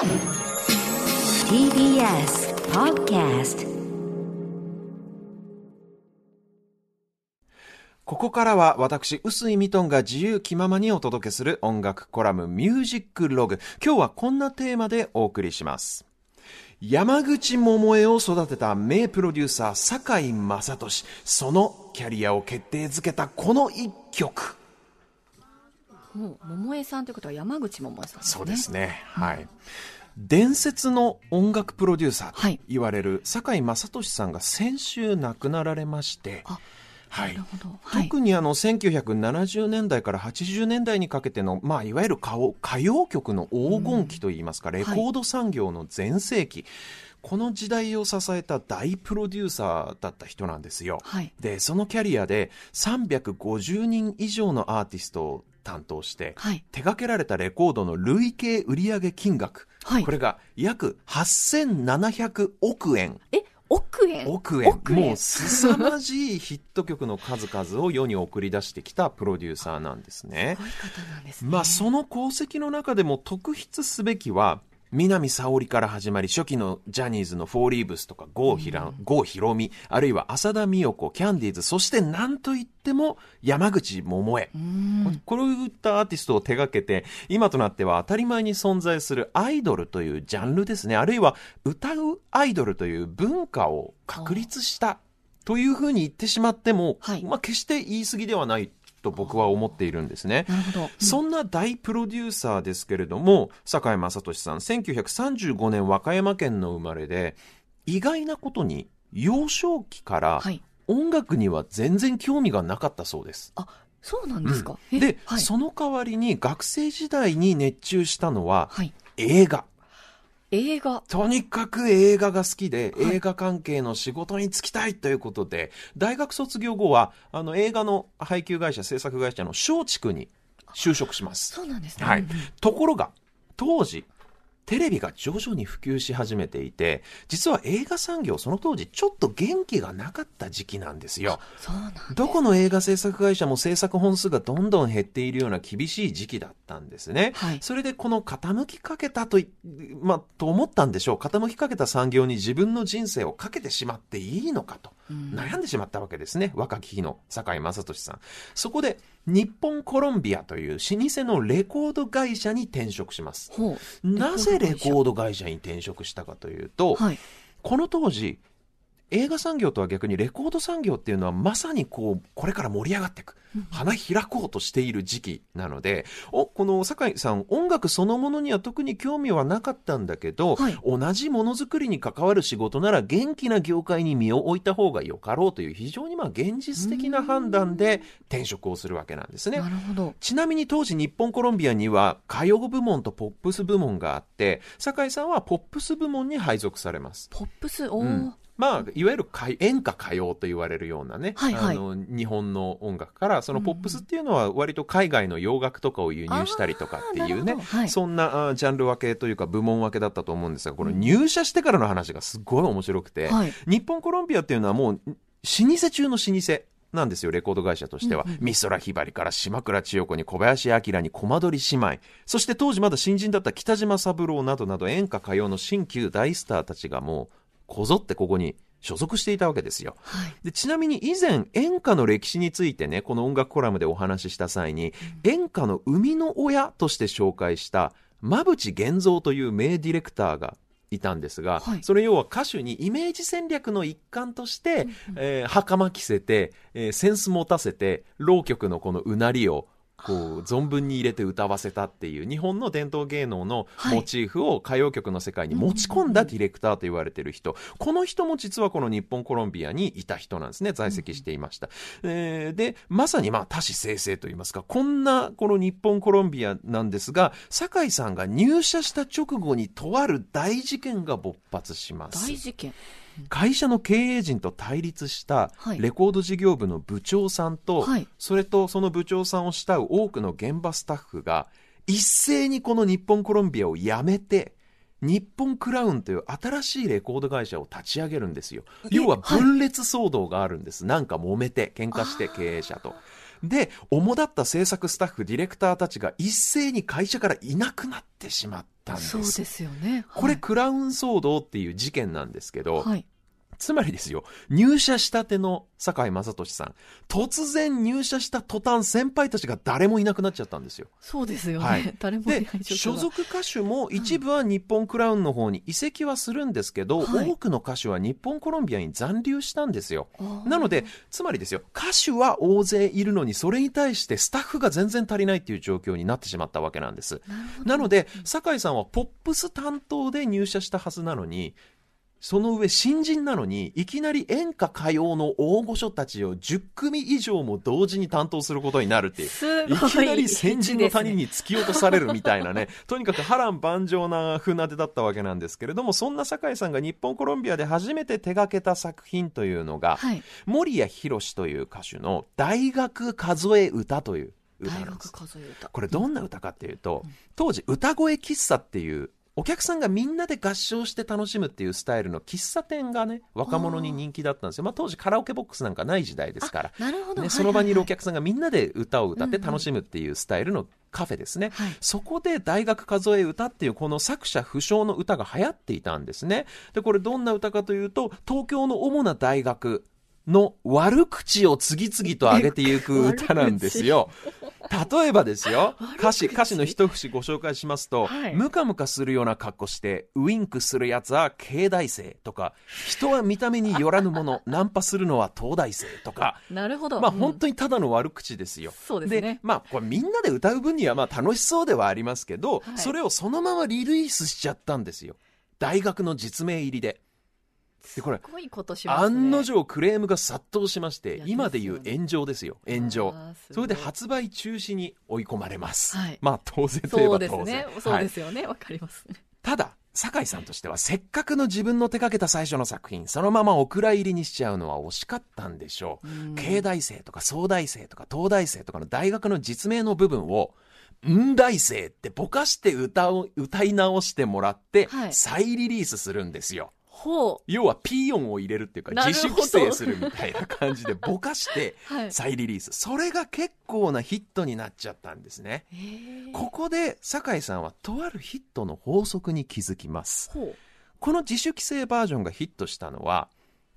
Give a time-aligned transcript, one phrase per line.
[0.00, 0.16] TBS
[2.72, 3.68] Podcast
[8.06, 13.60] ここからは私、臼井ミトンが自由気ままにお届けする音楽コラムミュージックログ。
[13.84, 16.06] 今日はこんなテーマでお送りします。
[16.80, 21.04] 山口百恵を育てた名プロデューサー、堺雅俊。
[21.26, 24.59] そのキャリアを決定づけたこの一曲。
[26.14, 28.26] もう桃江さんということは山口百恵さんね。
[28.26, 29.02] そうですね。
[29.06, 29.48] はい。
[30.16, 36.58] 伝説の音楽プロデューサーはいと言われる堺雅俊さんが先週亡くなられまして、あ
[37.08, 37.78] はいなるほど。
[37.82, 38.04] はい。
[38.04, 46.64] 特にあの1970年代から80年代にかけての、まあ、いわゆる歌謡歌謡曲の黄金期といいますか、レコード産業の全盛期、
[47.20, 50.98] この時代を支えた大プロデューサーだった人なんですよ。
[51.02, 63.20] はいでそのキャリアで350人以上のアーティストを担当して、はい手掛けられたレコードの累計売上金額、はいこれが約8700億円。
[63.32, 70.62] え、億円億円もう凄まじいヒット曲の数々を世に送り出してきたプロデューサーなんですねす。
[70.62, 71.50] ごい方なんですね。
[71.50, 74.60] まあその功績の中でも特筆すべきは
[74.92, 84.50] 南沙織から始まり初期のジャニーズのフォーリーブスとか郷ひら郷ひろみあるいは浅田美代子キャンディーズそして何といっても山口百恵。
[85.24, 90.96] こういったアーティストを手掛けて、今となっては当たり前に存在するアイドルというジャンルですね。
[90.96, 94.98] あるいは歌うアイドルという文化を確立した
[95.44, 98.70] というふうに言ってしまっても、はいまあ決して言い過ぎではない
[99.02, 100.46] と僕は思っているんですね。
[100.48, 100.90] なるほど。
[100.98, 107.36] そんな大プロデューサーですけれども、堺雅俊さん、1935年和歌山県の生まれで、
[107.86, 110.62] 意外なことに幼少期からはい。
[110.86, 113.52] 音楽には全然興味がなかったそうです。
[113.54, 113.66] あ、
[114.02, 114.76] そうなんですか？
[114.90, 115.40] えで、はい。
[115.40, 118.92] その代わりに学生時代に熱中したのははい。
[119.16, 119.64] 映画。
[120.50, 121.02] 映画。
[121.08, 130.28] とにかく映画が好きで、はい映画関係の仕事に就きたいということで、大学卒業後は、あの映画の配給会社、制作会社の松竹に
[130.74, 131.52] 就職します。
[131.52, 132.06] そうなんですね。
[132.06, 132.24] はい。
[132.60, 133.10] ところが、
[133.56, 134.04] 当時、
[134.66, 141.40] テレビが徐々に普及し始めていて、実は映画産業、その当時、ちょっと元気がなかった時期なんですよ。
[141.58, 142.14] そうなんです。
[142.14, 147.32] どこの映画制作会社も制作本数がどんどん減っているような厳しい時期だったんですね。
[147.34, 149.48] はいそれでこの傾きかけたとい、
[150.00, 151.16] まあ、と思ったんでしょう。
[151.16, 154.90] 傾きかけた産業に自分の人生をかけてしまっていいのかと。
[155.10, 156.52] うん悩んでしまったわけですね。
[156.54, 158.20] 若き日の堺雅俊さん。
[158.54, 163.52] そこで、日本コロンビアという老舗のレコード会社に転職します。
[164.02, 167.18] なぜレコーード会社に転職したかというと、はい。
[167.62, 168.38] この当時、
[169.10, 173.36] 映画産業とは逆にレコード産業っていうのはまさにこう、これから盛り上がっていく。
[173.70, 189.68] 花開こうとしている時期なので、お、この酒井さん、音楽そのものには特に興味はなかったんだけど、はい同じものづくりに関わる仕事なら元気な業界に身を置いた方がよかろうという非常にまあ現実的な判断で転職をするわけなんですねな。
[189.68, 190.14] るほど。
[190.20, 197.28] ちなみに当時日本コロンビアには歌謡部門とポップス部門があって、酒井さんはポップス部門に配属されます。
[197.30, 213.52] ポップス、うんまあ、いわゆる歌演歌歌謡と言われるようなね、はいはいあの日本の音楽からそのポップスっていうのは割と海外の洋楽とかを輸入したりとかっていうねはいそんなあジャンル分けというか部門分けだったと思うんですがこの入社してからの話がすごい面白くて、はい。
[213.66, 215.14] 日本コロンビアっていうのはもう老
[215.76, 218.24] 舗中の老舗なんですよ、レコード会社としては。
[218.26, 221.98] うんうん美空ひばりから島倉千代子に小林明にコマ撮り姉妹。
[222.26, 227.36] そして当時まだ新人だった北島三郎などなど演歌歌謡の新旧大スターたちがもう
[227.70, 229.96] こぞってここに所属していたわけですよ。
[230.02, 230.34] はい。
[230.44, 234.92] でちなみに以前演歌の歴史についてねこの音楽コラムでお話しした際に、
[235.22, 237.92] 演歌の生みの親として紹介した
[238.22, 240.56] 馬淵源三という名ディレクターが
[240.90, 249.68] いたんですが、はいそれ要は歌手にイメージ戦略の一環として、えー袴着せて、えーセンス持たせて浪曲のこのうなりを
[250.06, 253.96] こう存分に入れて歌わせたっていう日本の伝統芸能のはい。
[253.96, 260.72] モチーフを歌謡曲の世界に持ち込んだディレクターと言われている人、この人も実はこの日本コロンビアにいた人なんですね。
[260.72, 261.68] 在籍していました、
[262.02, 264.62] えーでまさにまあ多種生成といいますか。
[264.66, 272.26] こんなこの日本コロンビアなんですが酒井さんが入社した直後にとある大事件が勃発します。
[272.26, 272.72] 大事件。
[273.28, 281.48] 会社の経営陣と対立したはいレコード事業部の部長さんと、はいそれとその部長さんを慕う多くの現場スタッフが
[281.86, 284.52] 一斉にこの日本コロンビアを辞めて
[285.02, 288.64] 日本クラウンという新しいレコード会社を立ち上げるんですよ。
[288.90, 290.84] 要は分裂騒動があるんです。
[290.84, 292.94] なんか揉めて、喧嘩して経営者と。
[293.42, 299.08] で、主だった制作スタッフ、ディレクターたちが一斉に会社からいなくなってしまったんです。
[299.10, 300.04] そうですよね。
[300.14, 303.06] これ、クラウン騒動っていう事件なんですけど、はい。
[303.60, 306.74] つまりですよ、入社したての坂井正俊さん、
[307.08, 310.88] 突然入社した途端、先輩たちが誰もいなくなっちゃったんですよ。
[310.98, 311.66] そうですよね。
[311.66, 320.08] はい 誰もいないで、所が属歌手も一部は日本クラウンの方に移籍はするんですけど、はい多くの歌手は日本コロンビアに残留したんですよ。
[320.46, 327.20] なので、つまりですよ、歌手は大勢いるのに、それに対してスタッフが全然足りないっていう状況になってしまったわけなんです。
[327.64, 331.54] なので、酒井さんはポップス担当で入社したはずなのに、
[332.20, 339.28] その上新人なのに、いきなり演歌歌謡の大御所たちを10組以上も同時に担当することになるっていう。
[339.28, 350.22] すごいいきなり先人の谷に突き落とされるみたいなね、とにかく波乱万丈な船出だったわけなんですけれども、そんな酒井さんが日本コロンビアで初めて手掛けた作品というのが、はい。
[350.44, 355.28] 森谷博という歌手の大学数え歌という歌大なんです学。
[355.28, 355.68] 数え歌。
[355.68, 357.02] これどんな歌かっていうと、
[357.34, 359.10] 当時歌声喫茶っていう、
[359.40, 364.64] お客さんがみんなで合唱して楽しむっていうスタイルの喫茶店がね、若者に人気だったんですよ。
[364.64, 366.72] まあ当時カラオケボックスなんかない時代ですから。
[366.78, 367.22] なるほど。
[367.22, 371.50] ね、その場にいるお客客さんがみんなで歌を歌って楽しむっていうスタイルのカフェですね。
[371.52, 376.46] はいそこで大学数え歌っていうこの作者不詳の歌が流行っていたんですね。
[376.72, 379.84] で、これどんな歌かというと、東京の主な大学
[380.26, 384.10] の悪口を次々と上げていく歌なんですよ。
[384.90, 392.54] 例えばですよ、歌詞、歌詞の一節ご紹介しますと、はいムカムカするような格好して、ウインクするやつは慶大生とか、
[392.86, 397.00] 人は見た目によらぬもの、 ナンパするのは東大生とか、なるほど。
[397.00, 398.72] まあうん本当にただの悪口ですよ。
[398.86, 405.16] そうですねまあこれみんなで歌う分にはまあ楽しそうではありますけど、はいそれをそのままリリースしちゃったんですよ。
[405.58, 407.00] 大学の実名入りで。
[407.96, 409.04] で、これ、ね。
[409.04, 412.58] 案の定クレームが殺到しまして今でいう炎上ですよ。
[412.68, 413.14] 炎上
[413.50, 415.96] それで発売中止に追い込まれます。
[415.96, 417.28] はいまあ当然といえば当然。
[417.28, 417.66] ですね。
[417.80, 418.46] そうはいですよね。
[418.46, 419.16] わかりますね。
[419.42, 426.08] ただ、酒井さんとしてはせっかくの自分の手掛けた最初の作品、そのままお蔵入りにしちゃうのは惜しかったんでしょう。
[426.08, 430.54] うん慶大生とか総大生とか東大生とかの大学の実名の部分を、
[431.08, 436.72] ん大生ってぼかして歌を、歌い直してもらっては、い再リリースするんですよ。
[437.00, 441.94] ほ要は P 音を入れるっていうか、自主規制するみたいな感じでぼかしてう。
[441.94, 442.12] はい。
[442.12, 442.72] 再リリース。
[442.72, 445.64] それが結構なヒットになっちゃったんですね。
[446.34, 450.30] ここで酒井さんはとあるヒットの法則に気づきます。
[450.98, 453.30] この自主規制バージョンがヒットしたのは、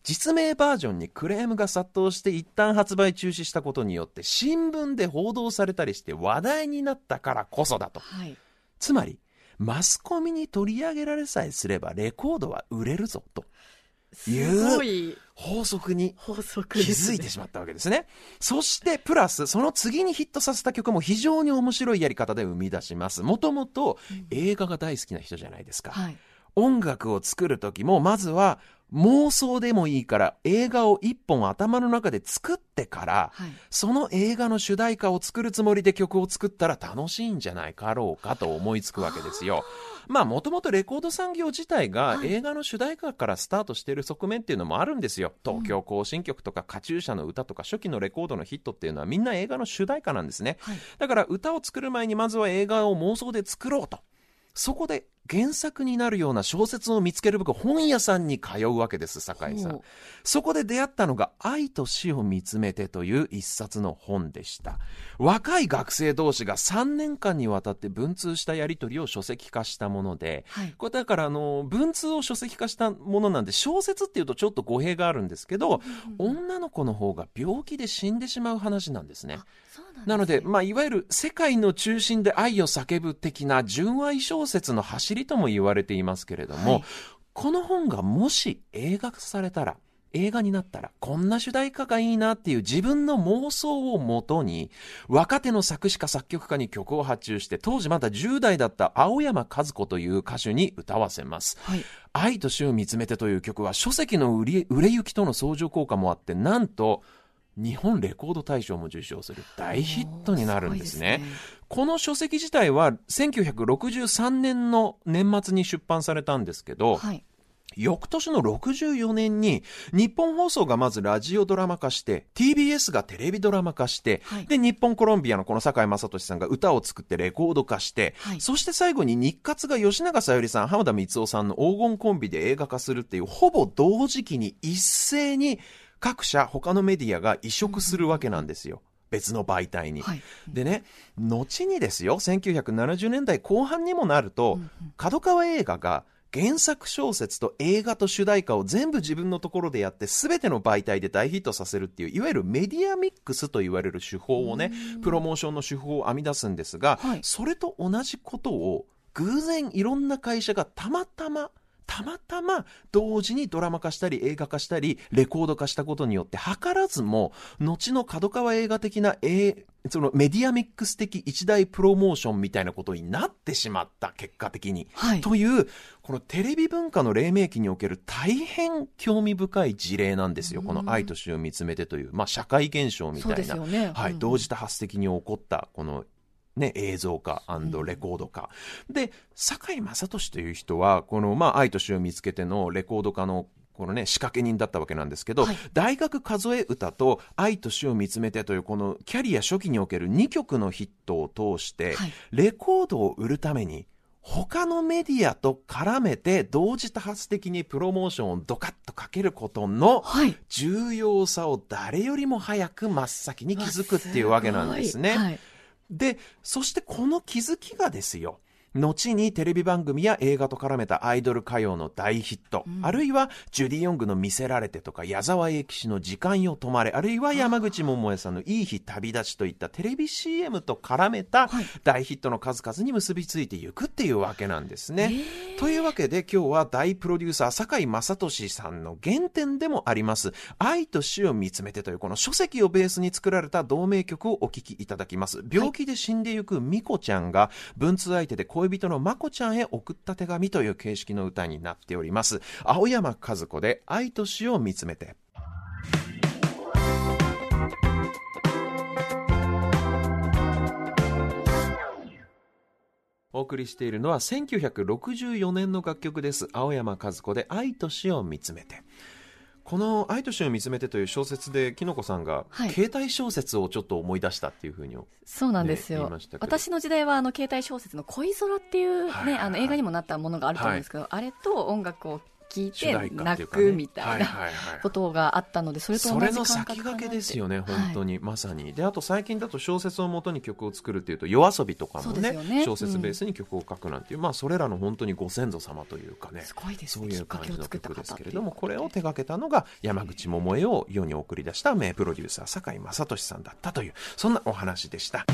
[0.04, 8.02] 実名バージョンにクレームが殺到して一旦発売中止したことによって新聞で報道されたりして話題になったからこそだと。
[8.02, 8.36] はい。
[8.80, 9.18] つまり、
[9.64, 13.46] マスコミに取り上げられさえすればレコードは売れるぞと
[14.84, 16.86] い法則に法則気。
[16.92, 18.06] づいてしまったわけですね。
[18.40, 23.24] そして、プラス、その次にヒットさせた曲も非常に面白いやり方で生み出します。
[23.24, 23.98] もともと
[24.30, 25.92] 映画が大好きな人じゃないですか。
[25.92, 26.18] はい。
[26.56, 28.60] 音楽を作る時も、まずは
[28.94, 33.52] 妄想でもいいから映画を一本頭の中で作ってから、はい。
[33.72, 39.66] その映画の主題歌を作るつもりで曲を作ったら楽しいんじゃないかろうかと思いつくわけですよ。
[40.08, 45.34] まあもともとレコード産業自体がはい映画の主題歌からスタートしている側面っていうのもあるんですよ。
[45.44, 50.58] 東京行進曲とかカチューシャの歌とか初期のレコードのヒットっていうのはみんな映画の主題歌なんですね。
[50.60, 50.78] はい。
[51.00, 54.00] だから歌を作る前にまずは映画を妄想で作ろうと。
[54.54, 59.82] そこで原作になるような小説を見つけるべく本屋さんに通うわけです、酒井さん。
[60.24, 64.80] そこで出会ったのが愛と死を見つめてという一冊の本でした。
[65.18, 70.74] 若い学生同士が3年間にわたって文通したやり取りを書籍化したもので、はい。
[70.78, 75.82] これだからあの、文通を書籍化したものなんで小説っていうとちょっと語弊があるんですけど、
[76.18, 79.38] 女の子の方が病気で死んでしまう話なんですね。
[79.38, 79.42] な
[79.74, 86.84] すねなので、まあ、いわゆる世界の中心で愛を叫ぶ的な純愛小説の走りとも言われていますけれども、はい
[87.34, 89.78] この本がもし映画化されたら、
[90.14, 94.70] 映画になったら、こんな主題歌がいいなっていう自分の妄想をもとに、
[95.08, 101.58] 若手の作詞家作曲家に曲を発注して、当時まだ10代だった青山和子という歌手に歌わせます。
[101.64, 101.84] はい。
[102.14, 107.02] 愛と死を見つめてという曲は書籍の売り売れ行きとの相乗効果もあって、なんと、
[107.58, 111.22] 日本レコード大賞も受賞する大ヒットになるんですね。
[111.68, 117.24] この書籍自体は1963年の年末に出版されたんですけど、はい。
[117.76, 135.60] 翌年の64年に日本放送がまずラジオドラマ化して TBS がテレビドラマ化して、はいで日本コロンビアのこの堺雅俊さんが歌を作ってレコード化して、はいそして最後に日活が吉永小百合さん浜田光夫さんの黄金コンビで映画化するっていうほぼ同時期に一斉に
[136.04, 138.82] 各社他のメディアが移植するわけなんですよ。
[139.10, 140.02] 別の媒体に。
[140.02, 140.22] はい。
[140.50, 140.84] でね、
[141.18, 144.60] 後にですよ、1970年代後半にもなると、
[144.98, 157.20] 角川映画が原作小説と映画と主題歌を全部自分のところでやって全ての媒体で大ヒットさせるっていういわゆるメディアミックスと言われる手法をねプロモーションの手法を編み出すんですが、はい。
[157.24, 161.52] それと同じことを偶然いろんな会社がたまたま
[161.86, 174.88] たまたま同時にドラマ化したり映画化したりレコード化したことによって図らずも後の角川映画的な、えーそのメディアミックス的一大プロモーションみたいなことになってしまった結果的に。
[174.94, 175.22] はい。
[175.22, 175.68] という
[176.02, 183.92] このテレビ文化の黎明期における大変興味深い事例なんですよ、この「愛と死を見つめて」という、まあ、社会現象みたいな、すよね。
[183.94, 184.20] はい、うん。
[184.20, 186.06] 同時多発的に起こったこの、
[186.56, 187.44] ね、映像化
[187.86, 188.50] レコード化、
[188.90, 195.58] で堺雅俊という人はこの、まあ「愛と死を見つけて」のレコード化のこのね、仕掛け人だったわけなんですけど、はい。
[195.74, 202.14] 大学数え歌と愛と死を見つめてというこのキャリア初期における2曲のヒットを通して、はい。
[202.32, 203.88] レコードを売るために
[204.22, 210.38] 他のメディアと絡めて同時多発的にプロモーションをドカッとかけることのはい。
[210.50, 215.18] 重要さを誰よりも早く真っ先に気づくっていうわけなんですね。
[215.18, 215.40] はい
[215.98, 218.40] で、そしてこの気づきがですよ、
[218.76, 231.66] 後にテレビ番組や映画と絡めたアイドル歌謡の大ヒット、あるいはジュディ・ヨングの見せられてとか矢沢永吉の時間よ止まれ、あるいは山口百恵さんのいい日旅立ちといったテレビ CM と絡めたはい。
[231.84, 235.12] 大ヒットの数々に結びついていくっていうわけなんですね。
[235.60, 245.44] というわけで今日は大プロデューサー堺雅俊さんの原点でもあります「愛と死を見つめて」というこの書籍をベースに作られた同名曲をお聴きいただきます。
[245.50, 252.42] 病気で死んでゆく美子ちゃんが文通相手で恋人のまこちゃんへ送った手紙という形式の歌になっております。
[252.64, 255.18] 青山和子で「愛と死を見つめて」
[263.34, 266.48] お送りしているのは1964年の楽曲です。
[266.54, 268.82] 青山和子で「愛と死を見つめて」
[269.64, 272.70] この「愛と死を見つめて」という小説できのこさんが、はい。
[272.70, 279.24] 携帯小説をちょっと思い出したっていうふうにそうなんですよ、私の時代はあの携帯小説の恋空っていうね、はい。
[279.24, 282.22] はいはいあの映画にもなったものがあると思うんですけど、あれと音楽を
[282.54, 284.80] 聴いて泣くみたいなはいはいはい。
[284.82, 286.74] ことがあったので、それと同じ感覚かなって。
[286.74, 287.66] 先駆けですよね、はい。
[287.66, 288.74] 本当に、まさに。
[288.74, 292.66] で、あと最近だと小説をもとに曲を作るっていうと、夜遊びとかもねね。
[292.66, 305.26] 小説ベースに曲を書くなんていう、まあ、それらの本当にご先祖様というかね、すごいですそうねきっかいう感じの曲ですけれども、これを手掛けたのが山口百恵を世に送り出した名プロデューサー、堺雅俊さんだったという、そんなお話でした。